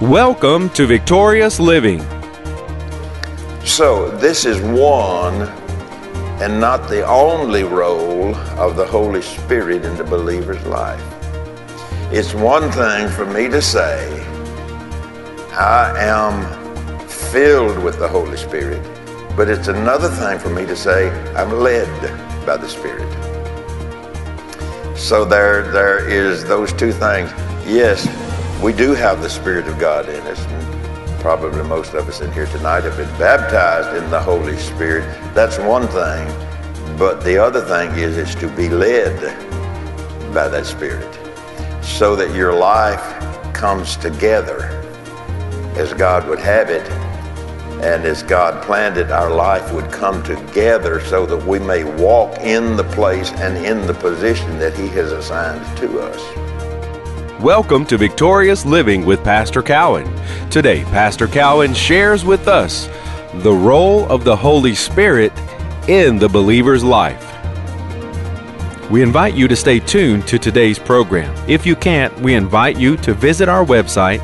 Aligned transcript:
Welcome 0.00 0.70
to 0.74 0.86
Victorious 0.86 1.58
Living. 1.58 1.98
So, 3.64 4.16
this 4.18 4.44
is 4.44 4.60
one 4.60 5.42
and 6.40 6.60
not 6.60 6.88
the 6.88 7.04
only 7.04 7.64
role 7.64 8.32
of 8.60 8.76
the 8.76 8.86
Holy 8.86 9.20
Spirit 9.20 9.84
in 9.84 9.96
the 9.96 10.04
believer's 10.04 10.64
life. 10.66 11.02
It's 12.12 12.32
one 12.32 12.70
thing 12.70 13.08
for 13.08 13.26
me 13.26 13.48
to 13.48 13.60
say, 13.60 14.24
I 15.54 15.92
am 15.98 17.08
filled 17.08 17.82
with 17.82 17.98
the 17.98 18.06
Holy 18.06 18.36
Spirit, 18.36 18.80
but 19.36 19.48
it's 19.48 19.66
another 19.66 20.08
thing 20.08 20.38
for 20.38 20.50
me 20.50 20.64
to 20.66 20.76
say, 20.76 21.10
I'm 21.34 21.50
led 21.50 21.88
by 22.46 22.56
the 22.56 22.68
Spirit. 22.68 23.12
So 24.96 25.24
there, 25.24 25.72
there 25.72 26.08
is 26.08 26.44
those 26.44 26.72
two 26.72 26.92
things. 26.92 27.32
Yes, 27.66 28.06
we 28.62 28.72
do 28.72 28.92
have 28.92 29.22
the 29.22 29.30
Spirit 29.30 29.68
of 29.68 29.78
God 29.78 30.08
in 30.08 30.20
us. 30.22 30.44
And 30.44 31.20
probably 31.20 31.62
most 31.62 31.94
of 31.94 32.08
us 32.08 32.20
in 32.20 32.32
here 32.32 32.46
tonight 32.46 32.82
have 32.82 32.96
been 32.96 33.18
baptized 33.18 34.02
in 34.02 34.10
the 34.10 34.20
Holy 34.20 34.56
Spirit. 34.56 35.04
That's 35.32 35.58
one 35.58 35.86
thing. 35.88 36.26
But 36.98 37.22
the 37.22 37.38
other 37.38 37.60
thing 37.60 37.92
is, 37.92 38.16
it's 38.16 38.34
to 38.36 38.48
be 38.56 38.68
led 38.68 39.14
by 40.34 40.48
that 40.48 40.66
Spirit 40.66 41.14
so 41.84 42.16
that 42.16 42.34
your 42.34 42.52
life 42.52 43.00
comes 43.54 43.96
together 43.96 44.64
as 45.76 45.94
God 45.94 46.28
would 46.28 46.40
have 46.40 46.70
it. 46.70 46.88
And 47.80 48.04
as 48.04 48.24
God 48.24 48.60
planned 48.64 48.96
it, 48.96 49.12
our 49.12 49.30
life 49.30 49.72
would 49.72 49.92
come 49.92 50.20
together 50.24 51.00
so 51.00 51.26
that 51.26 51.46
we 51.46 51.60
may 51.60 51.84
walk 51.84 52.36
in 52.40 52.76
the 52.76 52.82
place 52.82 53.30
and 53.30 53.64
in 53.64 53.86
the 53.86 53.94
position 53.94 54.58
that 54.58 54.76
He 54.76 54.88
has 54.88 55.12
assigned 55.12 55.64
to 55.78 56.00
us. 56.00 56.57
Welcome 57.40 57.86
to 57.86 57.96
Victorious 57.96 58.66
Living 58.66 59.06
with 59.06 59.22
Pastor 59.22 59.62
Cowan. 59.62 60.12
Today, 60.50 60.82
Pastor 60.86 61.28
Cowan 61.28 61.72
shares 61.72 62.24
with 62.24 62.48
us 62.48 62.88
the 63.32 63.52
role 63.52 64.10
of 64.10 64.24
the 64.24 64.34
Holy 64.34 64.74
Spirit 64.74 65.32
in 65.86 66.18
the 66.18 66.28
believer's 66.28 66.82
life. 66.82 67.24
We 68.90 69.02
invite 69.02 69.34
you 69.34 69.46
to 69.46 69.54
stay 69.54 69.78
tuned 69.78 70.26
to 70.26 70.40
today's 70.40 70.80
program. 70.80 71.32
If 71.48 71.64
you 71.64 71.76
can't, 71.76 72.12
we 72.18 72.34
invite 72.34 72.76
you 72.76 72.96
to 72.96 73.14
visit 73.14 73.48
our 73.48 73.64
website 73.64 74.18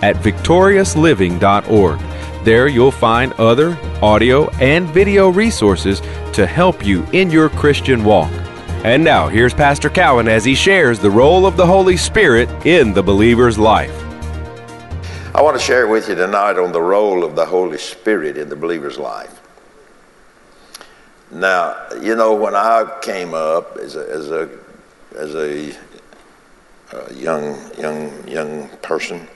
at 0.00 0.14
victoriousliving.org. 0.18 2.44
There 2.44 2.68
you'll 2.68 2.92
find 2.92 3.32
other 3.32 3.76
audio 4.00 4.48
and 4.60 4.88
video 4.90 5.28
resources 5.28 5.98
to 6.34 6.46
help 6.46 6.86
you 6.86 7.04
in 7.12 7.32
your 7.32 7.48
Christian 7.48 8.04
walk. 8.04 8.30
And 8.82 9.04
now, 9.04 9.28
here's 9.28 9.52
Pastor 9.52 9.90
Cowan 9.90 10.26
as 10.26 10.42
he 10.42 10.54
shares 10.54 10.98
the 10.98 11.10
role 11.10 11.44
of 11.44 11.58
the 11.58 11.66
Holy 11.66 11.98
Spirit 11.98 12.48
in 12.64 12.94
the 12.94 13.02
believer's 13.02 13.58
life. 13.58 13.94
I 15.34 15.42
want 15.42 15.58
to 15.58 15.62
share 15.62 15.86
with 15.86 16.08
you 16.08 16.14
tonight 16.14 16.58
on 16.58 16.72
the 16.72 16.80
role 16.80 17.22
of 17.22 17.36
the 17.36 17.44
Holy 17.44 17.76
Spirit 17.76 18.38
in 18.38 18.48
the 18.48 18.56
believer's 18.56 18.96
life. 18.96 19.38
Now, 21.30 21.76
you 22.00 22.16
know, 22.16 22.34
when 22.34 22.54
I 22.54 22.90
came 23.02 23.34
up 23.34 23.76
as 23.76 23.96
a, 23.96 24.10
as 24.10 24.30
a, 24.30 24.48
as 25.14 25.34
a, 25.34 25.76
a 26.92 27.12
young, 27.12 27.60
young, 27.78 28.26
young 28.26 28.68
person, 28.78 29.28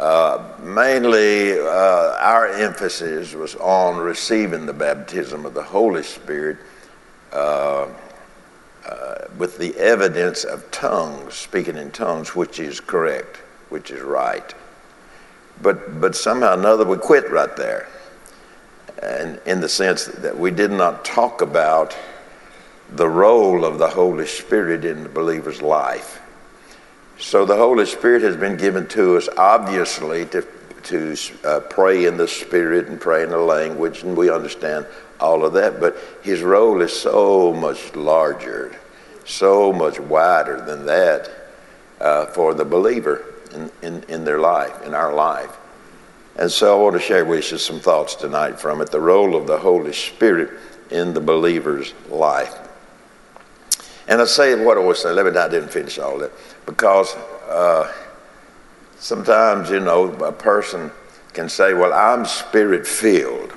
uh, 0.00 0.56
mainly 0.62 1.60
uh, 1.60 2.16
our 2.20 2.48
emphasis 2.48 3.34
was 3.34 3.54
on 3.56 3.98
receiving 3.98 4.64
the 4.64 4.72
baptism 4.72 5.44
of 5.44 5.52
the 5.52 5.62
Holy 5.62 6.02
Spirit 6.02 6.56
uh, 7.32 7.36
uh, 7.36 7.88
with 9.36 9.58
the 9.58 9.76
evidence 9.76 10.44
of 10.44 10.70
tongues, 10.70 11.34
speaking 11.34 11.76
in 11.76 11.90
tongues, 11.90 12.34
which 12.34 12.58
is 12.58 12.80
correct, 12.80 13.36
which 13.68 13.90
is 13.90 14.00
right. 14.00 14.54
But, 15.60 16.00
but 16.00 16.14
somehow 16.14 16.50
or 16.50 16.58
another, 16.58 16.84
we 16.84 16.96
quit 16.98 17.30
right 17.30 17.54
there 17.56 17.88
and 19.02 19.40
in 19.46 19.60
the 19.60 19.68
sense 19.68 20.06
that 20.06 20.36
we 20.38 20.50
did 20.50 20.70
not 20.70 21.04
talk 21.04 21.42
about 21.42 21.96
the 22.90 23.08
role 23.08 23.64
of 23.64 23.78
the 23.78 23.88
Holy 23.88 24.26
Spirit 24.26 24.84
in 24.84 25.02
the 25.02 25.08
believer's 25.08 25.60
life. 25.60 26.20
So 27.18 27.44
the 27.44 27.56
Holy 27.56 27.86
Spirit 27.86 28.22
has 28.22 28.36
been 28.36 28.56
given 28.56 28.86
to 28.88 29.16
us, 29.16 29.28
obviously, 29.36 30.26
to, 30.26 30.46
to 30.84 31.16
uh, 31.44 31.60
pray 31.60 32.06
in 32.06 32.16
the 32.16 32.28
Spirit 32.28 32.88
and 32.88 33.00
pray 33.00 33.22
in 33.22 33.30
the 33.30 33.38
language, 33.38 34.02
and 34.02 34.16
we 34.16 34.30
understand 34.30 34.86
all 35.18 35.44
of 35.44 35.54
that. 35.54 35.80
But 35.80 35.96
His 36.22 36.42
role 36.42 36.80
is 36.82 36.92
so 36.92 37.52
much 37.52 37.94
larger, 37.96 38.78
so 39.26 39.72
much 39.72 40.00
wider 40.00 40.60
than 40.60 40.86
that 40.86 41.30
uh, 42.00 42.26
for 42.26 42.54
the 42.54 42.64
believer 42.64 43.24
in, 43.52 43.70
in, 43.82 44.02
in 44.04 44.24
their 44.24 44.38
life, 44.38 44.82
in 44.84 44.94
our 44.94 45.14
life. 45.14 45.56
And 46.36 46.50
so 46.50 46.78
I 46.78 46.82
want 46.82 46.96
to 46.96 47.00
share 47.00 47.24
with 47.24 47.50
you 47.50 47.58
some 47.58 47.80
thoughts 47.80 48.14
tonight 48.14 48.60
from 48.60 48.80
it 48.80 48.90
the 48.90 49.00
role 49.00 49.34
of 49.34 49.46
the 49.46 49.58
Holy 49.58 49.92
Spirit 49.92 50.50
in 50.90 51.14
the 51.14 51.20
believer's 51.20 51.94
life. 52.08 52.54
And 54.08 54.20
I 54.20 54.24
say 54.26 54.54
what 54.62 54.76
I 54.76 54.80
was 54.80 55.02
saying, 55.02 55.16
let 55.16 55.26
me, 55.26 55.38
I 55.38 55.48
didn't 55.48 55.70
finish 55.70 55.98
all 55.98 56.18
that, 56.18 56.30
because 56.64 57.14
uh, 57.48 57.92
sometimes, 58.98 59.70
you 59.70 59.80
know, 59.80 60.12
a 60.16 60.32
person 60.32 60.92
can 61.32 61.48
say, 61.48 61.74
Well, 61.74 61.92
I'm 61.92 62.24
spirit 62.24 62.86
filled. 62.86 63.52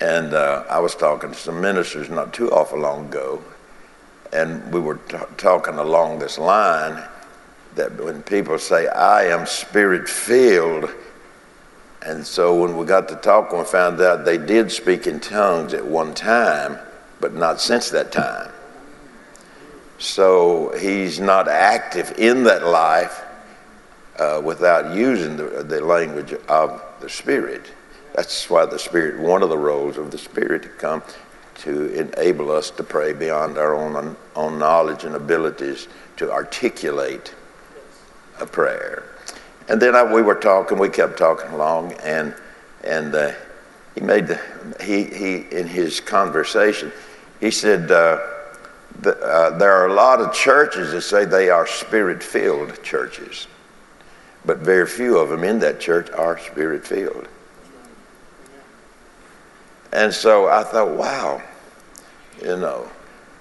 And 0.00 0.34
uh, 0.34 0.64
I 0.68 0.80
was 0.80 0.94
talking 0.94 1.30
to 1.30 1.36
some 1.36 1.60
ministers 1.60 2.10
not 2.10 2.34
too 2.34 2.50
awful 2.50 2.78
long 2.78 3.06
ago, 3.06 3.42
and 4.34 4.72
we 4.72 4.80
were 4.80 4.96
t- 5.08 5.16
talking 5.36 5.74
along 5.74 6.18
this 6.18 6.38
line 6.38 7.02
that 7.76 7.96
when 8.02 8.22
people 8.22 8.58
say, 8.58 8.88
I 8.88 9.26
am 9.26 9.46
spirit 9.46 10.08
filled, 10.08 10.90
and 12.02 12.26
so 12.26 12.60
when 12.60 12.76
we 12.76 12.84
got 12.84 13.08
to 13.08 13.16
talking, 13.16 13.58
we 13.58 13.64
found 13.64 14.00
out 14.00 14.24
they 14.24 14.38
did 14.38 14.70
speak 14.70 15.06
in 15.06 15.20
tongues 15.20 15.72
at 15.72 15.84
one 15.84 16.14
time, 16.14 16.78
but 17.20 17.32
not 17.34 17.60
since 17.60 17.90
that 17.90 18.12
time. 18.12 18.50
So 19.98 20.76
he's 20.78 21.18
not 21.20 21.48
active 21.48 22.12
in 22.18 22.44
that 22.44 22.66
life 22.66 23.22
uh, 24.18 24.40
without 24.44 24.94
using 24.94 25.36
the, 25.36 25.64
the 25.64 25.80
language 25.80 26.34
of 26.48 26.82
the 27.00 27.08
Spirit. 27.08 27.72
That's 28.14 28.50
why 28.50 28.66
the 28.66 28.78
Spirit, 28.78 29.20
one 29.20 29.42
of 29.42 29.48
the 29.48 29.58
roles 29.58 29.96
of 29.96 30.10
the 30.10 30.18
Spirit 30.18 30.62
to 30.64 30.68
come 30.68 31.02
to 31.56 31.92
enable 31.94 32.50
us 32.50 32.70
to 32.70 32.82
pray 32.82 33.12
beyond 33.12 33.58
our 33.58 33.74
own, 33.74 34.16
own 34.34 34.58
knowledge 34.58 35.04
and 35.04 35.14
abilities 35.14 35.88
to 36.16 36.32
articulate 36.32 37.34
a 38.40 38.46
prayer. 38.46 39.04
And 39.68 39.80
then 39.80 39.94
I, 39.94 40.02
we 40.02 40.22
were 40.22 40.34
talking, 40.34 40.78
we 40.78 40.88
kept 40.88 41.18
talking 41.18 41.50
along, 41.50 41.92
and, 42.02 42.34
and 42.82 43.14
uh, 43.14 43.32
he 43.94 44.00
made 44.00 44.26
the, 44.26 44.40
he, 44.82 45.04
he, 45.04 45.36
in 45.50 45.66
his 45.66 46.00
conversation, 46.00 46.92
he 47.40 47.50
said, 47.50 47.90
uh, 47.90 48.18
the, 49.00 49.18
uh, 49.18 49.56
there 49.58 49.72
are 49.72 49.86
a 49.86 49.94
lot 49.94 50.20
of 50.20 50.32
churches 50.32 50.92
that 50.92 51.02
say 51.02 51.24
they 51.24 51.50
are 51.50 51.66
spirit 51.66 52.22
filled 52.22 52.82
churches, 52.82 53.46
but 54.44 54.58
very 54.58 54.86
few 54.86 55.18
of 55.18 55.30
them 55.30 55.44
in 55.44 55.58
that 55.60 55.80
church 55.80 56.10
are 56.10 56.38
spirit 56.38 56.86
filled. 56.86 57.28
And 59.94 60.12
so 60.12 60.48
I 60.48 60.64
thought, 60.64 60.90
wow, 60.90 61.40
you 62.42 62.56
know, 62.56 62.90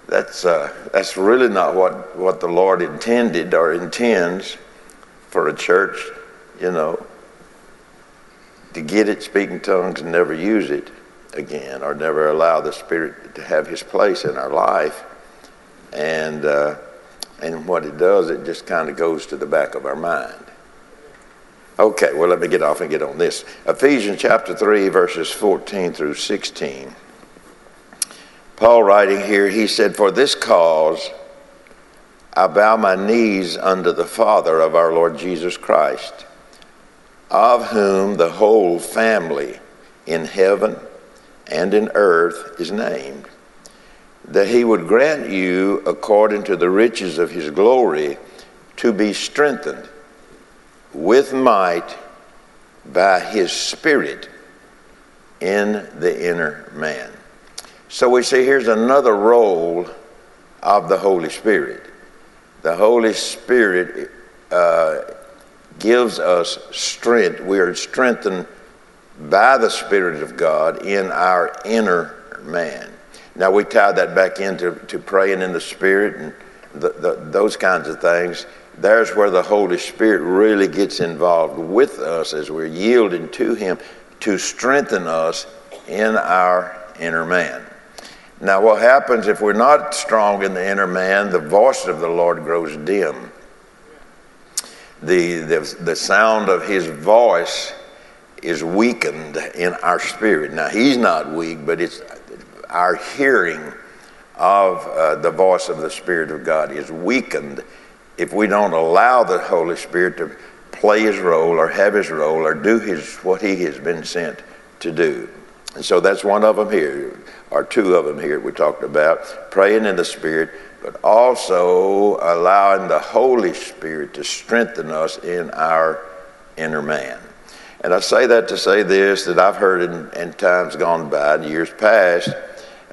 that's, 0.07 0.45
uh, 0.45 0.71
that's 0.93 1.17
really 1.17 1.49
not 1.49 1.73
what, 1.73 2.15
what 2.15 2.39
the 2.39 2.47
Lord 2.47 2.81
intended 2.83 3.53
or 3.55 3.73
intends 3.73 4.57
for 5.29 5.47
a 5.47 5.53
church, 5.53 5.97
you 6.61 6.71
know, 6.71 7.03
to 8.73 8.81
get 8.81 9.09
it, 9.09 9.23
speaking 9.23 9.59
tongues, 9.59 10.01
and 10.01 10.11
never 10.11 10.33
use 10.33 10.69
it 10.69 10.91
again, 11.33 11.81
or 11.81 11.95
never 11.95 12.29
allow 12.29 12.61
the 12.61 12.71
Spirit 12.71 13.33
to 13.33 13.43
have 13.43 13.65
His 13.65 13.81
place 13.81 14.23
in 14.23 14.37
our 14.37 14.49
life. 14.49 15.03
And 15.91 16.45
uh, 16.45 16.75
and 17.41 17.67
what 17.67 17.83
it 17.85 17.97
does, 17.97 18.29
it 18.29 18.45
just 18.45 18.65
kind 18.65 18.89
of 18.89 18.95
goes 18.95 19.25
to 19.27 19.37
the 19.37 19.45
back 19.45 19.75
of 19.75 19.85
our 19.85 19.95
mind. 19.95 20.42
Okay, 21.79 22.13
well, 22.13 22.29
let 22.29 22.39
me 22.39 22.47
get 22.47 22.61
off 22.61 22.81
and 22.81 22.89
get 22.89 23.01
on 23.01 23.17
this. 23.17 23.45
Ephesians 23.65 24.21
chapter 24.21 24.55
3, 24.55 24.89
verses 24.89 25.31
14 25.31 25.91
through 25.91 26.13
16. 26.13 26.93
Paul 28.55 28.83
writing 28.83 29.21
here, 29.21 29.49
he 29.49 29.65
said, 29.65 29.95
For 29.95 30.11
this 30.11 30.35
cause 30.35 31.09
I 32.35 32.45
bow 32.45 32.77
my 32.77 32.95
knees 32.95 33.57
unto 33.57 33.91
the 33.91 34.05
Father 34.05 34.59
of 34.59 34.75
our 34.75 34.93
Lord 34.93 35.17
Jesus 35.17 35.57
Christ, 35.57 36.27
of 37.31 37.71
whom 37.71 38.17
the 38.17 38.29
whole 38.29 38.77
family 38.77 39.59
in 40.05 40.25
heaven 40.25 40.75
and 41.47 41.73
in 41.73 41.89
earth 41.95 42.59
is 42.59 42.71
named, 42.71 43.25
that 44.25 44.47
he 44.47 44.63
would 44.63 44.87
grant 44.87 45.31
you, 45.31 45.81
according 45.87 46.43
to 46.43 46.55
the 46.55 46.69
riches 46.69 47.17
of 47.17 47.31
his 47.31 47.49
glory, 47.49 48.17
to 48.75 48.93
be 48.93 49.11
strengthened 49.11 49.89
with 50.93 51.33
might 51.33 51.97
by 52.85 53.19
his 53.19 53.51
Spirit 53.51 54.29
in 55.41 55.87
the 55.99 56.29
inner 56.29 56.71
man. 56.75 57.11
So 57.89 58.09
we 58.09 58.23
see 58.23 58.43
here's 58.43 58.67
another 58.67 59.15
role 59.15 59.87
of 60.61 60.89
the 60.89 60.97
Holy 60.97 61.29
Spirit 61.29 61.83
the 62.63 62.75
Holy 62.75 63.13
Spirit 63.13 64.09
uh, 64.49 64.99
gives 65.79 66.17
us 66.17 66.57
strength. 66.71 67.41
We 67.41 67.59
are 67.59 67.75
strengthened 67.75 68.47
by 69.29 69.57
the 69.57 69.69
Spirit 69.69 70.23
of 70.23 70.37
God 70.37 70.85
in 70.85 71.11
our 71.11 71.53
inner 71.65 72.39
man. 72.43 72.89
Now, 73.35 73.51
we 73.51 73.65
tie 73.65 73.91
that 73.91 74.15
back 74.15 74.39
into 74.39 74.75
to 74.87 74.97
praying 74.97 75.41
in 75.41 75.51
the 75.51 75.59
Spirit 75.59 76.15
and 76.15 76.33
the, 76.73 76.89
the, 76.89 77.29
those 77.31 77.57
kinds 77.57 77.89
of 77.89 77.99
things. 77.99 78.45
There's 78.77 79.15
where 79.15 79.29
the 79.29 79.43
Holy 79.43 79.77
Spirit 79.77 80.21
really 80.21 80.67
gets 80.67 80.99
involved 80.99 81.57
with 81.57 81.99
us 81.99 82.33
as 82.33 82.49
we're 82.49 82.65
yielding 82.65 83.29
to 83.29 83.53
Him 83.53 83.77
to 84.21 84.37
strengthen 84.37 85.07
us 85.07 85.45
in 85.87 86.15
our 86.15 86.81
inner 86.99 87.25
man. 87.25 87.63
Now, 88.41 88.61
what 88.61 88.81
happens 88.81 89.27
if 89.27 89.41
we're 89.41 89.53
not 89.53 89.93
strong 89.93 90.43
in 90.43 90.53
the 90.53 90.69
inner 90.69 90.87
man? 90.87 91.29
The 91.29 91.39
voice 91.39 91.85
of 91.85 91.99
the 91.99 92.09
Lord 92.09 92.43
grows 92.43 92.75
dim. 92.77 93.31
The, 95.01 95.39
the, 95.39 95.77
the 95.81 95.95
sound 95.95 96.49
of 96.49 96.67
His 96.67 96.87
voice 96.87 97.73
is 98.41 98.63
weakened 98.63 99.37
in 99.55 99.73
our 99.75 99.99
spirit. 99.99 100.51
Now, 100.51 100.69
He's 100.69 100.97
not 100.97 101.31
weak, 101.31 101.65
but 101.65 101.79
it's 101.79 102.01
our 102.69 102.95
hearing 102.95 103.61
of 104.35 104.85
uh, 104.87 105.15
the 105.15 105.31
voice 105.31 105.69
of 105.69 105.77
the 105.77 105.89
Spirit 105.89 106.31
of 106.31 106.43
God 106.43 106.71
is 106.71 106.91
weakened 106.91 107.63
if 108.23 108.31
we 108.31 108.47
don't 108.47 108.71
allow 108.71 109.21
the 109.21 109.37
Holy 109.37 109.75
Spirit 109.75 110.15
to 110.15 110.31
play 110.71 111.01
his 111.01 111.19
role 111.19 111.59
or 111.59 111.67
have 111.67 111.93
his 111.93 112.09
role 112.09 112.47
or 112.47 112.53
do 112.53 112.79
his 112.79 113.17
what 113.17 113.41
he 113.41 113.61
has 113.63 113.77
been 113.77 114.03
sent 114.05 114.39
to 114.79 114.93
do. 114.93 115.29
And 115.75 115.83
so 115.83 115.99
that's 115.99 116.23
one 116.23 116.45
of 116.45 116.55
them 116.55 116.71
here, 116.71 117.19
or 117.51 117.65
two 117.65 117.95
of 117.95 118.05
them 118.05 118.17
here 118.17 118.39
we 118.39 118.53
talked 118.53 118.81
about 118.81 119.51
praying 119.51 119.85
in 119.85 119.97
the 119.97 120.05
Spirit, 120.05 120.51
but 120.81 121.03
also 121.03 122.17
allowing 122.21 122.87
the 122.87 122.99
Holy 122.99 123.53
Spirit 123.53 124.13
to 124.13 124.23
strengthen 124.23 124.89
us 124.89 125.17
in 125.17 125.49
our 125.51 126.05
inner 126.55 126.81
man. 126.81 127.19
And 127.83 127.93
I 127.93 127.99
say 127.99 128.25
that 128.27 128.47
to 128.47 128.57
say 128.57 128.83
this 128.83 129.25
that 129.25 129.37
I've 129.37 129.57
heard 129.57 129.81
in, 129.81 130.21
in 130.21 130.31
times 130.33 130.77
gone 130.77 131.09
by, 131.09 131.35
in 131.35 131.43
years 131.43 131.71
past, 131.71 132.29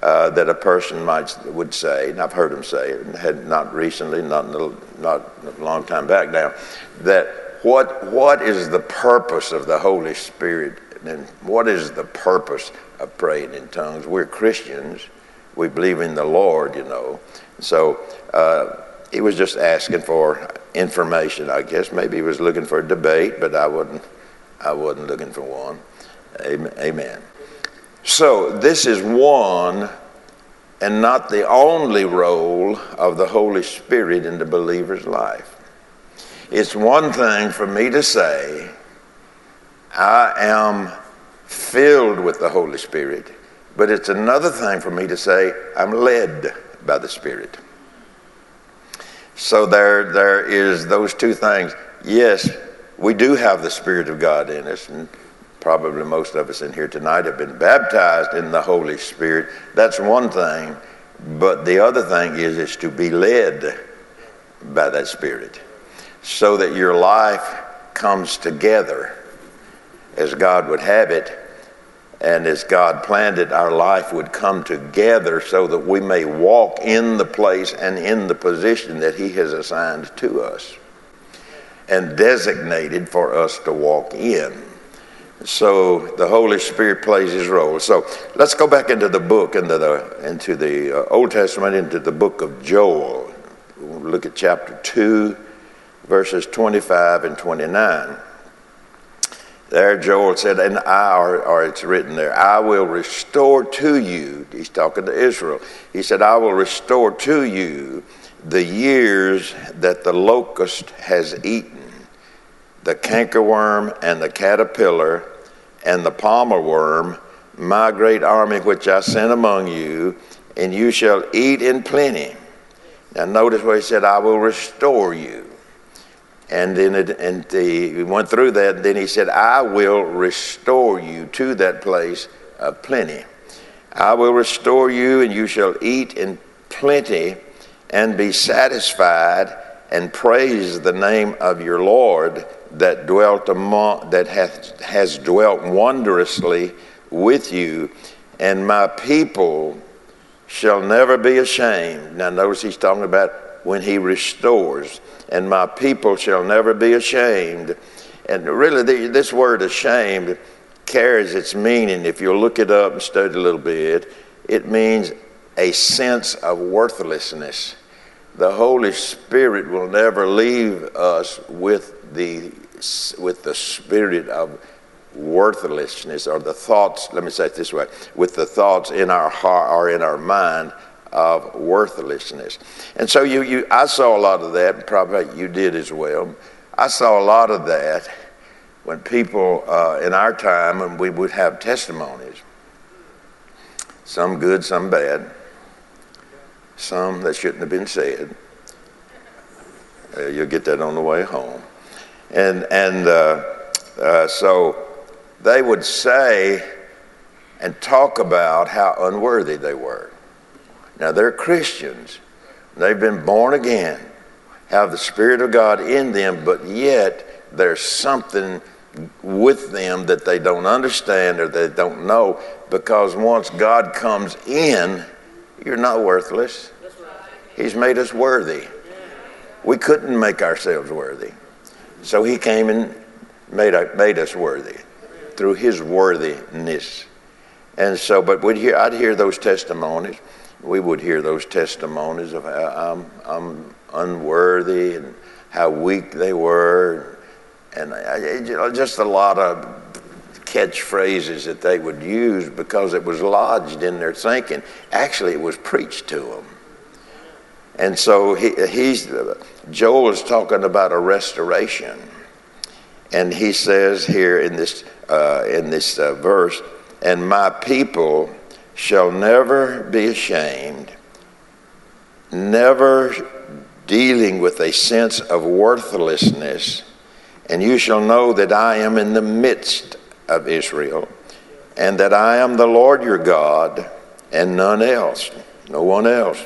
uh, 0.03 0.31
that 0.31 0.49
a 0.49 0.55
person 0.55 1.05
might 1.05 1.37
would 1.47 1.75
say, 1.75 2.11
and 2.11 2.21
I've 2.21 2.33
heard 2.33 2.53
him 2.53 2.65
say 2.65 2.91
it, 2.91 3.15
had 3.17 3.47
not 3.47 3.75
recently, 3.75 4.23
not 4.23 4.49
not 5.01 5.31
a 5.45 5.63
long 5.63 5.85
time 5.85 6.07
back 6.07 6.31
now, 6.31 6.55
that 7.01 7.29
what 7.63 8.11
what 8.11 8.43
is 8.43 8.71
the 8.71 8.81
purpose 8.81 9.53
of 9.53 9.67
the 9.67 9.79
Holy 9.79 10.15
Spirit 10.15 10.79
and 11.05 11.27
what 11.43 11.69
is 11.69 11.91
the 11.93 12.05
purpose 12.05 12.73
of 12.99 13.17
praying 13.19 13.55
in 13.55 13.69
tongues? 13.69 14.07
We're 14.07 14.27
Christians. 14.27 15.03
We 15.57 15.69
believe 15.69 16.01
in 16.01 16.15
the 16.15 16.25
Lord, 16.25 16.77
you 16.77 16.85
know. 16.85 17.21
So 17.59 18.01
uh, 18.33 18.77
he 19.13 19.21
was 19.21 19.37
just 19.37 19.57
asking 19.57 20.03
for 20.03 20.51
information, 20.75 21.51
I 21.51 21.63
guess. 21.63 21.93
Maybe 21.93 22.17
he 22.17 22.23
was 22.23 22.41
looking 22.41 22.65
for 22.65 22.79
a 22.79 22.87
debate, 22.87 23.41
but 23.41 23.55
I 23.55 23.67
wasn't. 23.67 24.03
I 24.61 24.73
wasn't 24.73 25.07
looking 25.07 25.33
for 25.33 25.41
one. 25.41 25.81
Amen. 26.41 27.21
So, 28.03 28.57
this 28.59 28.87
is 28.87 29.03
one 29.03 29.91
and 30.81 31.03
not 31.03 31.29
the 31.29 31.47
only 31.47 32.05
role 32.05 32.79
of 32.97 33.17
the 33.17 33.27
Holy 33.27 33.63
Spirit 33.63 34.25
in 34.25 34.39
the 34.39 34.47
believer's 34.47 35.07
life. 35.07 35.57
It's 36.51 36.75
one 36.75 37.13
thing 37.13 37.51
for 37.51 37.67
me 37.67 37.91
to 37.91 38.03
say, 38.03 38.71
I 39.95 40.33
am 40.39 40.91
filled 41.45 42.21
with 42.21 42.41
the 42.41 42.49
Holy 42.49 42.79
Spirit, 42.79 43.33
but 43.77 43.91
it's 43.91 44.09
another 44.09 44.51
thing 44.51 44.81
for 44.81 44.91
me 44.91 45.07
to 45.07 45.17
say, 45.17 45.53
I'm 45.77 45.93
led 45.93 46.55
by 46.87 46.99
the 46.99 47.09
Spirit. 47.09 47.59
So 49.37 49.67
there, 49.67 50.13
there 50.13 50.45
is 50.45 50.87
those 50.87 51.15
two 51.15 51.35
things. 51.35 51.73
Yes, 52.05 52.51
we 52.99 53.15
do 53.15 53.35
have 53.35 53.63
the 53.63 53.71
Spirit 53.71 54.09
of 54.09 54.19
God 54.19 54.51
in 54.51 54.67
us, 54.67 54.89
and 54.89 55.09
probably 55.61 56.05
most 56.05 56.35
of 56.35 56.49
us 56.49 56.63
in 56.63 56.73
here 56.73 56.89
tonight 56.89 57.27
have 57.27 57.39
been 57.39 57.59
baptized 57.59 58.35
in 58.35 58.51
the 58.51 58.63
Holy 58.63 58.99
Spirit. 58.99 59.49
That's 59.75 60.01
one 60.01 60.31
thing. 60.31 60.77
But 61.39 61.65
the 61.65 61.79
other 61.79 62.03
thing 62.03 62.35
is, 62.35 62.57
is 62.57 62.77
to 62.77 62.91
be 62.91 63.11
led 63.11 63.79
by 64.63 64.89
that 64.91 65.07
Spirit 65.07 65.61
so 66.23 66.57
that 66.57 66.75
your 66.75 66.95
life 66.95 67.61
comes 67.95 68.37
together 68.37 69.17
as 70.17 70.35
God 70.35 70.69
would 70.69 70.81
have 70.81 71.11
it. 71.11 71.37
And 72.23 72.47
as 72.47 72.65
God 72.65 73.03
planned 73.03 73.39
it, 73.39 73.51
our 73.51 73.71
life 73.71 74.13
would 74.13 74.31
come 74.33 74.63
together 74.63 75.41
so 75.41 75.67
that 75.67 75.79
we 75.79 76.01
may 76.01 76.27
walk 76.27 76.81
in 76.81 77.17
the 77.17 77.25
place 77.25 77.73
and 77.73 77.99
in 77.99 78.27
the 78.27 78.35
position 78.35 79.01
that 79.01 79.15
He 79.15 79.31
has 79.33 79.55
assigned 79.55 80.11
to 80.17 80.43
us 80.43 80.75
and 81.89 82.17
designated 82.17 83.09
for 83.09 83.35
us 83.35 83.59
to 83.61 83.73
walk 83.73 84.13
in. 84.15 84.53
So 85.45 86.15
the 86.17 86.29
Holy 86.29 86.59
Spirit 86.59 87.03
plays 87.03 87.33
his 87.33 87.49
role. 87.49 87.81
So 87.81 88.07
let's 88.37 88.55
go 88.55 88.67
back 88.67 88.91
into 88.91 89.09
the 89.09 89.21
book, 89.21 89.55
into 89.55 89.79
the, 89.79 90.29
into 90.29 90.55
the 90.55 91.01
uh, 91.01 91.09
Old 91.11 91.31
Testament, 91.31 91.75
into 91.75 91.99
the 91.99 92.13
book 92.13 92.43
of 92.43 92.63
Joel. 92.63 93.33
We'll 93.79 94.01
look 94.01 94.27
at 94.27 94.35
chapter 94.35 94.79
2, 94.83 95.37
verses 96.07 96.45
25 96.47 97.25
and 97.25 97.39
29. 97.39 98.17
There, 99.71 99.99
Joel 99.99 100.37
said, 100.37 100.59
and 100.59 100.79
I, 100.81 101.17
or, 101.17 101.43
or 101.43 101.65
it's 101.65 101.85
written 101.85 102.17
there, 102.17 102.37
I 102.37 102.59
will 102.59 102.87
restore 102.87 103.65
to 103.65 103.97
you, 103.97 104.47
he's 104.53 104.69
talking 104.69 105.07
to 105.07 105.13
Israel. 105.13 105.61
He 105.93 106.03
said, 106.03 106.23
I 106.23 106.37
will 106.37 106.53
restore 106.53 107.13
to 107.13 107.45
you 107.45 108.03
the 108.45 108.65
years 108.65 109.55
that 109.75 110.03
the 110.03 110.13
locust 110.13 110.91
has 110.91 111.43
eaten 111.45 111.79
the 112.83 112.95
cankerworm 112.95 113.97
and 114.03 114.21
the 114.21 114.29
caterpillar 114.29 115.30
and 115.85 116.05
the 116.05 116.11
palmer 116.11 116.61
worm, 116.61 117.19
my 117.57 117.91
great 117.91 118.23
army 118.23 118.61
which 118.61 118.89
I 118.89 119.01
sent 119.01 119.33
among 119.33 119.69
you, 119.69 120.17
and 120.57 120.75
you 120.75 120.91
shall 120.91 121.25
eat 121.33 121.63
in 121.63 121.83
plenty. 121.83 122.37
Now 123.15 123.25
notice 123.25 123.63
where 123.63 123.77
he 123.77 123.83
said, 123.83 124.05
I 124.05 124.19
will 124.19 124.39
restore 124.39 125.15
you. 125.15 125.47
And 126.49 126.77
then 126.77 126.95
it, 126.95 127.11
and 127.11 127.47
he 127.51 128.03
went 128.03 128.29
through 128.29 128.53
that, 128.53 128.77
and 128.77 128.85
then 128.85 128.97
he 128.97 129.07
said, 129.07 129.29
I 129.29 129.63
will 129.63 130.03
restore 130.03 131.01
you 131.01 131.27
to 131.27 131.55
that 131.57 131.81
place 131.81 132.29
of 132.59 132.83
plenty. 132.83 133.25
I 133.93 134.15
will 134.15 134.33
restore 134.33 134.91
you, 134.91 135.23
and 135.23 135.33
you 135.33 135.47
shall 135.47 135.75
eat 135.81 136.15
in 136.15 136.39
plenty 136.69 137.37
and 137.91 138.17
be 138.17 138.33
satisfied 138.33 139.57
and 139.91 140.13
praise 140.13 140.81
the 140.81 140.93
name 140.93 141.37
of 141.41 141.61
your 141.61 141.83
Lord 141.83 142.47
that 142.73 143.07
dwelt 143.07 143.49
among 143.49 144.11
that 144.11 144.29
hath, 144.29 144.81
has 144.81 145.19
dwelt 145.19 145.63
wondrously 145.63 146.73
with 147.11 147.53
you, 147.53 147.91
and 148.39 148.67
my 148.67 148.87
people 148.87 149.77
shall 150.47 150.81
never 150.81 151.17
be 151.17 151.39
ashamed. 151.39 152.17
Now 152.17 152.31
notice 152.31 152.63
he's 152.63 152.77
talking 152.77 153.05
about 153.05 153.33
when 153.65 153.83
he 153.83 153.99
restores, 153.99 155.01
and 155.29 155.49
my 155.49 155.67
people 155.67 156.17
shall 156.17 156.43
never 156.45 156.75
be 156.75 156.95
ashamed. 156.95 157.77
And 158.29 158.47
really, 158.47 158.83
the, 158.83 159.09
this 159.09 159.33
word 159.33 159.63
ashamed 159.63 160.39
carries 160.87 161.35
its 161.35 161.55
meaning. 161.55 162.05
If 162.05 162.21
you 162.21 162.37
look 162.37 162.59
it 162.59 162.71
up 162.71 162.93
and 162.93 163.03
study 163.03 163.35
a 163.35 163.39
little 163.39 163.61
bit, 163.61 164.13
it 164.49 164.69
means 164.69 165.13
a 165.57 165.73
sense 165.73 166.35
of 166.37 166.59
worthlessness. 166.59 167.77
The 168.37 168.51
Holy 168.51 168.93
Spirit 168.93 169.69
will 169.69 169.89
never 169.89 170.27
leave 170.27 170.85
us 170.97 171.41
with 171.49 172.13
the 172.15 172.53
with 173.19 173.43
the 173.43 173.55
spirit 173.55 174.29
of 174.29 174.59
worthlessness 175.15 176.27
or 176.27 176.39
the 176.39 176.55
thoughts 176.55 177.09
let 177.13 177.25
me 177.25 177.31
say 177.31 177.47
it 177.47 177.55
this 177.57 177.73
way 177.73 177.87
with 178.15 178.37
the 178.37 178.47
thoughts 178.47 178.93
in 178.93 179.11
our 179.11 179.29
heart 179.29 179.71
or 179.73 179.91
in 179.91 180.03
our 180.03 180.17
mind 180.17 180.73
of 181.13 181.55
worthlessness. 181.55 182.59
And 182.97 183.09
so 183.09 183.23
you, 183.23 183.43
you 183.43 183.67
i 183.71 183.87
saw 183.87 184.17
a 184.17 184.21
lot 184.21 184.41
of 184.41 184.53
that 184.53 184.75
and 184.77 184.87
probably 184.87 185.37
you 185.39 185.49
did 185.49 185.75
as 185.75 185.93
well. 185.93 186.35
I 186.77 186.89
saw 186.89 187.21
a 187.21 187.25
lot 187.25 187.51
of 187.51 187.67
that 187.67 188.09
when 188.85 189.01
people 189.01 189.65
uh, 189.67 190.01
in 190.03 190.15
our 190.15 190.33
time 190.33 190.83
and 190.83 190.99
we 190.99 191.11
would 191.11 191.31
have 191.33 191.61
testimonies. 191.61 192.43
Some 194.05 194.39
good 194.39 194.65
some 194.65 194.91
bad. 194.91 195.31
Some 196.77 197.23
that 197.23 197.37
shouldn't 197.37 197.61
have 197.61 197.69
been 197.69 197.87
said. 197.87 198.35
Uh, 200.17 200.27
you'll 200.29 200.47
get 200.47 200.65
that 200.65 200.81
on 200.81 200.95
the 200.95 201.01
way 201.01 201.23
home 201.23 201.63
and, 202.33 202.65
and 202.71 203.07
uh, 203.07 203.45
uh, 204.01 204.29
so 204.29 204.77
they 205.41 205.63
would 205.63 205.85
say 205.85 206.69
and 207.61 207.79
talk 207.81 208.19
about 208.19 208.69
how 208.69 208.95
unworthy 209.01 209.57
they 209.57 209.75
were. 209.75 210.11
Now, 210.99 211.13
they're 211.13 211.33
Christians. 211.33 212.19
They've 212.77 212.99
been 212.99 213.25
born 213.25 213.55
again, 213.55 214.01
have 214.69 214.91
the 214.91 214.99
Spirit 214.99 215.41
of 215.41 215.51
God 215.51 215.81
in 215.81 216.13
them, 216.13 216.45
but 216.45 216.65
yet 216.67 217.27
there's 217.53 217.81
something 217.81 218.61
with 219.23 219.73
them 219.73 220.07
that 220.07 220.25
they 220.25 220.39
don't 220.39 220.67
understand 220.67 221.41
or 221.41 221.49
they 221.49 221.69
don't 221.69 222.07
know 222.07 222.41
because 222.71 223.15
once 223.17 223.51
God 223.51 223.93
comes 223.93 224.37
in, 224.47 225.05
you're 225.65 225.77
not 225.77 226.05
worthless. 226.05 226.73
He's 227.57 227.75
made 227.75 227.99
us 227.99 228.15
worthy. 228.15 228.67
We 229.65 229.77
couldn't 229.77 230.19
make 230.19 230.43
ourselves 230.43 230.91
worthy. 230.91 231.33
So 232.03 232.25
he 232.25 232.39
came 232.39 232.69
and 232.71 232.95
made, 233.53 233.75
made 233.97 234.19
us 234.19 234.35
worthy 234.35 234.79
through 235.37 235.55
his 235.55 235.83
worthiness. 235.83 237.05
And 237.77 237.99
so, 237.99 238.21
but 238.23 238.43
we'd 238.43 238.57
hear, 238.57 238.77
I'd 238.77 238.93
hear 238.93 239.15
those 239.15 239.39
testimonies. 239.39 240.17
We 240.63 240.81
would 240.81 241.01
hear 241.01 241.23
those 241.23 241.47
testimonies 241.47 242.33
of 242.33 242.45
how 242.45 242.95
I'm, 242.95 243.11
I'm 243.25 243.75
unworthy 243.95 244.97
and 244.97 245.15
how 245.51 245.71
weak 245.71 246.13
they 246.13 246.33
were. 246.33 247.19
And 247.77 247.95
I, 247.95 248.71
just 248.71 248.99
a 248.99 249.05
lot 249.05 249.39
of 249.39 249.65
catchphrases 250.45 251.45
that 251.45 251.61
they 251.61 251.79
would 251.79 252.03
use 252.03 252.51
because 252.51 252.93
it 252.93 253.05
was 253.05 253.23
lodged 253.23 253.83
in 253.83 253.99
their 253.99 254.13
thinking. 254.13 254.63
Actually, 254.91 255.33
it 255.33 255.41
was 255.41 255.57
preached 255.57 256.09
to 256.09 256.21
them. 256.21 256.45
And 257.79 257.99
so 257.99 258.35
he, 258.35 258.55
he's, 258.67 259.11
Joel 259.71 260.11
is 260.11 260.23
talking 260.23 260.65
about 260.65 260.93
a 260.93 260.99
restoration. 260.99 261.99
And 263.13 263.33
he 263.33 263.53
says 263.53 264.07
here 264.07 264.41
in 264.41 264.57
this, 264.57 264.85
uh, 265.09 265.45
in 265.49 265.71
this 265.71 265.99
uh, 265.99 266.15
verse, 266.15 266.61
and 267.03 267.29
my 267.29 267.51
people 267.51 268.35
shall 268.75 269.11
never 269.11 269.83
be 269.85 270.07
ashamed, 270.07 270.93
never 272.31 273.15
dealing 273.87 274.39
with 274.39 274.61
a 274.61 274.73
sense 274.73 275.21
of 275.21 275.45
worthlessness. 275.45 276.83
And 277.49 277.63
you 277.63 277.79
shall 277.79 278.01
know 278.01 278.33
that 278.35 278.53
I 278.53 278.77
am 278.77 278.97
in 278.97 279.13
the 279.13 279.23
midst 279.23 279.97
of 280.29 280.47
Israel, 280.47 281.09
and 281.77 281.99
that 281.99 282.15
I 282.15 282.37
am 282.37 282.57
the 282.57 282.67
Lord 282.67 283.03
your 283.03 283.19
God, 283.19 283.91
and 284.33 284.57
none 284.57 284.83
else, 284.83 285.31
no 285.69 285.83
one 285.83 286.07
else, 286.07 286.39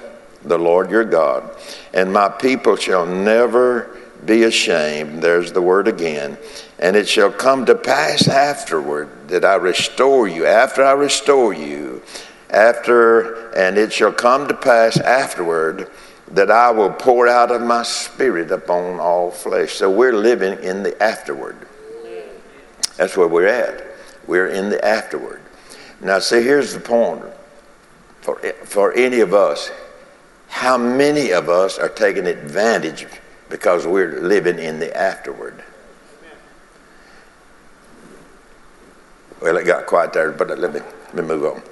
the 0.44 0.58
Lord 0.58 0.90
your 0.90 1.04
God. 1.04 1.50
And 1.92 2.12
my 2.12 2.28
people 2.28 2.76
shall 2.76 3.06
never 3.06 3.98
be 4.24 4.44
ashamed. 4.44 5.22
There's 5.22 5.52
the 5.52 5.62
word 5.62 5.88
again. 5.88 6.38
And 6.78 6.96
it 6.96 7.08
shall 7.08 7.30
come 7.30 7.66
to 7.66 7.74
pass 7.74 8.28
afterward 8.28 9.28
that 9.28 9.44
I 9.44 9.54
restore 9.56 10.28
you. 10.28 10.46
After 10.46 10.84
I 10.84 10.92
restore 10.92 11.52
you, 11.52 12.02
after, 12.50 13.50
and 13.50 13.76
it 13.78 13.92
shall 13.92 14.12
come 14.12 14.48
to 14.48 14.54
pass 14.54 14.98
afterward 14.98 15.90
that 16.28 16.50
I 16.50 16.70
will 16.70 16.90
pour 16.90 17.28
out 17.28 17.50
of 17.50 17.62
my 17.62 17.82
spirit 17.82 18.50
upon 18.50 18.98
all 18.98 19.30
flesh. 19.30 19.74
So 19.74 19.90
we're 19.90 20.14
living 20.14 20.62
in 20.62 20.82
the 20.82 21.00
afterward. 21.02 21.56
That's 22.96 23.16
where 23.16 23.28
we're 23.28 23.48
at. 23.48 23.84
We're 24.26 24.48
in 24.48 24.70
the 24.70 24.82
afterward. 24.84 25.42
Now, 26.00 26.18
see, 26.18 26.42
here's 26.42 26.72
the 26.72 26.80
point 26.80 27.24
for, 28.20 28.36
for 28.64 28.92
any 28.94 29.20
of 29.20 29.34
us. 29.34 29.70
How 30.54 30.78
many 30.78 31.32
of 31.32 31.48
us 31.48 31.78
are 31.78 31.88
taking 31.88 32.28
advantage 32.28 33.08
because 33.50 33.88
we're 33.88 34.20
living 34.20 34.60
in 34.60 34.78
the 34.78 34.96
afterward? 34.96 35.64
Well, 39.42 39.56
it 39.56 39.64
got 39.66 39.86
quiet 39.86 40.12
there, 40.12 40.30
but 40.30 40.56
let 40.56 40.72
me, 40.72 40.80
let 41.06 41.14
me 41.16 41.22
move 41.22 41.44
on. 41.44 41.62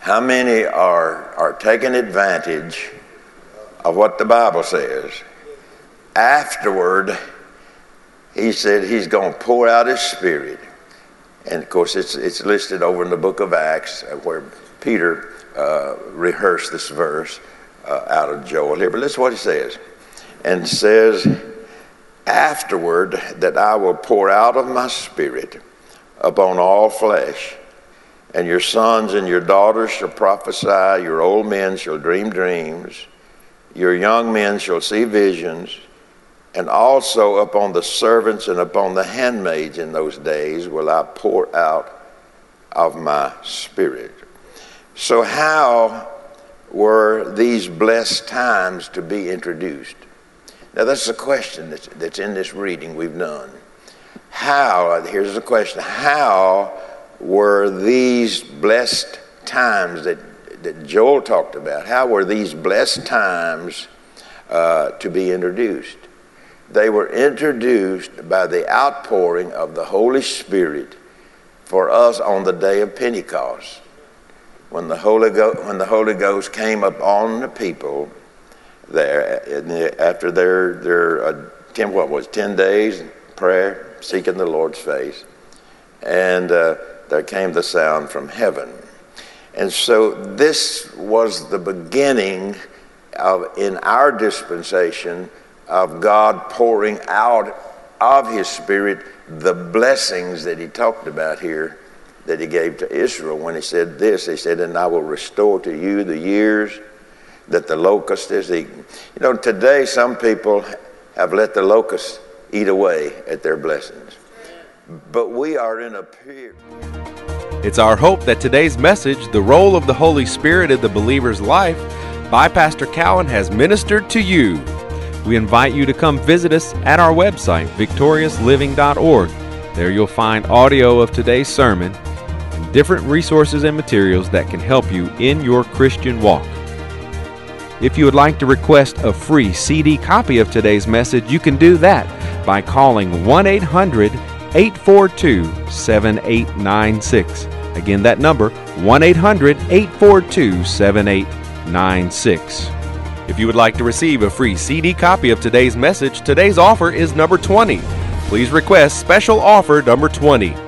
How 0.00 0.18
many 0.18 0.64
are, 0.64 1.34
are 1.34 1.52
taking 1.52 1.94
advantage 1.94 2.90
of 3.84 3.94
what 3.94 4.16
the 4.16 4.24
Bible 4.24 4.62
says? 4.62 5.12
Afterward, 6.16 7.18
he 8.34 8.50
said 8.50 8.84
he's 8.84 9.06
going 9.06 9.34
to 9.34 9.38
pour 9.38 9.68
out 9.68 9.86
his 9.86 10.00
spirit. 10.00 10.58
And 11.44 11.62
of 11.62 11.68
course, 11.68 11.96
it's, 11.96 12.14
it's 12.14 12.42
listed 12.46 12.82
over 12.82 13.04
in 13.04 13.10
the 13.10 13.18
book 13.18 13.40
of 13.40 13.52
Acts 13.52 14.04
uh, 14.04 14.16
where 14.16 14.42
Peter 14.80 15.34
uh, 15.54 15.96
rehearsed 16.12 16.72
this 16.72 16.88
verse 16.88 17.38
uh, 17.88 18.04
out 18.08 18.28
of 18.28 18.46
Joel 18.46 18.76
here. 18.76 18.90
But 18.90 19.00
listen 19.00 19.22
what 19.22 19.32
he 19.32 19.38
says. 19.38 19.78
And 20.44 20.68
says, 20.68 21.26
Afterward, 22.26 23.12
that 23.36 23.56
I 23.56 23.74
will 23.76 23.94
pour 23.94 24.28
out 24.30 24.56
of 24.56 24.68
my 24.68 24.88
spirit 24.88 25.62
upon 26.20 26.58
all 26.58 26.90
flesh. 26.90 27.56
And 28.34 28.46
your 28.46 28.60
sons 28.60 29.14
and 29.14 29.26
your 29.26 29.40
daughters 29.40 29.90
shall 29.90 30.10
prophesy, 30.10 31.02
your 31.02 31.22
old 31.22 31.46
men 31.46 31.78
shall 31.78 31.96
dream 31.96 32.28
dreams, 32.28 33.06
your 33.74 33.94
young 33.94 34.32
men 34.32 34.58
shall 34.58 34.82
see 34.82 35.04
visions, 35.04 35.74
and 36.54 36.68
also 36.68 37.36
upon 37.36 37.72
the 37.72 37.82
servants 37.82 38.48
and 38.48 38.58
upon 38.58 38.94
the 38.94 39.04
handmaids 39.04 39.78
in 39.78 39.92
those 39.92 40.18
days 40.18 40.68
will 40.68 40.90
I 40.90 41.04
pour 41.14 41.54
out 41.56 41.90
of 42.72 42.96
my 42.96 43.32
spirit. 43.42 44.12
So, 44.94 45.22
how 45.22 46.08
were 46.72 47.34
these 47.34 47.68
blessed 47.68 48.28
times 48.28 48.88
to 48.90 49.02
be 49.02 49.30
introduced? 49.30 49.96
Now, 50.74 50.84
that's 50.84 51.06
the 51.06 51.14
question 51.14 51.70
that's, 51.70 51.86
that's 51.88 52.18
in 52.18 52.34
this 52.34 52.54
reading 52.54 52.94
we've 52.94 53.16
done. 53.16 53.50
How, 54.30 55.02
here's 55.02 55.34
the 55.34 55.40
question 55.40 55.82
how 55.82 56.80
were 57.18 57.70
these 57.70 58.42
blessed 58.42 59.18
times 59.44 60.04
that, 60.04 60.18
that 60.62 60.86
Joel 60.86 61.22
talked 61.22 61.54
about, 61.54 61.86
how 61.86 62.06
were 62.06 62.24
these 62.24 62.54
blessed 62.54 63.06
times 63.06 63.88
uh, 64.50 64.90
to 64.90 65.10
be 65.10 65.32
introduced? 65.32 65.98
They 66.70 66.90
were 66.90 67.08
introduced 67.08 68.28
by 68.28 68.46
the 68.46 68.70
outpouring 68.70 69.52
of 69.52 69.74
the 69.74 69.86
Holy 69.86 70.22
Spirit 70.22 70.96
for 71.64 71.90
us 71.90 72.20
on 72.20 72.44
the 72.44 72.52
day 72.52 72.82
of 72.82 72.94
Pentecost. 72.94 73.80
When 74.70 74.88
the 74.88 74.96
Holy, 74.96 75.30
Go- 75.30 75.54
when 75.64 75.78
the 75.78 75.86
Holy 75.86 76.14
Ghost 76.14 76.52
came 76.52 76.84
upon 76.84 77.40
the 77.40 77.48
people 77.48 78.10
there 78.88 79.42
after 80.00 80.30
their, 80.30 80.74
their 80.74 81.24
uh, 81.24 81.50
ten, 81.74 81.92
what 81.92 82.08
was 82.08 82.26
10 82.26 82.56
days 82.56 83.02
prayer, 83.36 83.96
seeking 84.00 84.36
the 84.36 84.46
Lord's 84.46 84.78
face. 84.78 85.24
And 86.02 86.50
uh, 86.50 86.76
there 87.08 87.22
came 87.22 87.52
the 87.52 87.62
sound 87.62 88.10
from 88.10 88.28
heaven. 88.28 88.70
And 89.54 89.72
so 89.72 90.14
this 90.34 90.94
was 90.96 91.48
the 91.48 91.58
beginning 91.58 92.56
of, 93.18 93.56
in 93.56 93.78
our 93.78 94.12
dispensation, 94.12 95.30
of 95.66 96.00
God 96.00 96.50
pouring 96.50 96.98
out 97.08 97.54
of 98.00 98.30
His 98.30 98.48
Spirit 98.48 99.04
the 99.28 99.54
blessings 99.54 100.44
that 100.44 100.58
He 100.58 100.68
talked 100.68 101.06
about 101.06 101.40
here 101.40 101.78
that 102.28 102.40
He 102.40 102.46
gave 102.46 102.76
to 102.78 102.92
Israel 102.92 103.36
when 103.36 103.54
He 103.54 103.60
said 103.60 103.98
this. 103.98 104.26
He 104.26 104.36
said, 104.36 104.60
And 104.60 104.78
I 104.78 104.86
will 104.86 105.02
restore 105.02 105.58
to 105.60 105.76
you 105.76 106.04
the 106.04 106.16
years 106.16 106.78
that 107.48 107.66
the 107.66 107.76
locust 107.76 108.30
is 108.30 108.50
eaten. 108.50 108.84
You 109.16 109.20
know, 109.20 109.34
today 109.34 109.86
some 109.86 110.16
people 110.16 110.64
have 111.16 111.32
let 111.32 111.54
the 111.54 111.62
locust 111.62 112.20
eat 112.52 112.68
away 112.68 113.14
at 113.26 113.42
their 113.42 113.56
blessings. 113.56 114.16
But 115.10 115.30
we 115.30 115.56
are 115.56 115.80
in 115.80 115.94
a 115.94 116.02
period. 116.02 116.54
It's 117.64 117.78
our 117.78 117.96
hope 117.96 118.24
that 118.24 118.40
today's 118.40 118.78
message, 118.78 119.30
The 119.32 119.42
Role 119.42 119.74
of 119.74 119.86
the 119.86 119.94
Holy 119.94 120.24
Spirit 120.24 120.70
in 120.70 120.80
the 120.80 120.88
Believer's 120.88 121.40
Life, 121.40 121.78
by 122.30 122.48
Pastor 122.48 122.86
Cowan, 122.86 123.26
has 123.26 123.50
ministered 123.50 124.08
to 124.10 124.20
you. 124.20 124.62
We 125.26 125.36
invite 125.36 125.74
you 125.74 125.84
to 125.86 125.92
come 125.92 126.18
visit 126.20 126.52
us 126.52 126.74
at 126.84 127.00
our 127.00 127.12
website, 127.12 127.66
victoriousliving.org. 127.68 129.30
There 129.74 129.90
you'll 129.90 130.06
find 130.06 130.46
audio 130.46 131.00
of 131.00 131.10
today's 131.10 131.48
sermon 131.48 131.92
and 132.58 132.72
different 132.72 133.04
resources 133.06 133.64
and 133.64 133.76
materials 133.76 134.30
that 134.30 134.48
can 134.48 134.60
help 134.60 134.90
you 134.92 135.08
in 135.18 135.42
your 135.42 135.64
Christian 135.64 136.20
walk. 136.20 136.46
If 137.80 137.96
you 137.96 138.04
would 138.06 138.14
like 138.14 138.40
to 138.40 138.46
request 138.46 138.98
a 138.98 139.12
free 139.12 139.52
CD 139.52 139.96
copy 139.96 140.38
of 140.38 140.50
today's 140.50 140.88
message, 140.88 141.30
you 141.30 141.38
can 141.38 141.56
do 141.56 141.76
that 141.78 142.06
by 142.44 142.60
calling 142.60 143.24
1 143.24 143.46
800 143.46 144.12
842 144.54 145.44
7896. 145.70 147.46
Again, 147.76 148.02
that 148.02 148.18
number 148.18 148.50
1 148.50 149.02
800 149.02 149.56
842 149.70 150.64
7896. 150.64 152.70
If 153.28 153.38
you 153.38 153.46
would 153.46 153.54
like 153.54 153.76
to 153.76 153.84
receive 153.84 154.22
a 154.22 154.30
free 154.30 154.56
CD 154.56 154.92
copy 154.92 155.30
of 155.30 155.40
today's 155.40 155.76
message, 155.76 156.22
today's 156.22 156.58
offer 156.58 156.90
is 156.90 157.14
number 157.14 157.38
20. 157.38 157.78
Please 158.28 158.50
request 158.50 158.98
special 158.98 159.38
offer 159.38 159.82
number 159.82 160.08
20. 160.08 160.67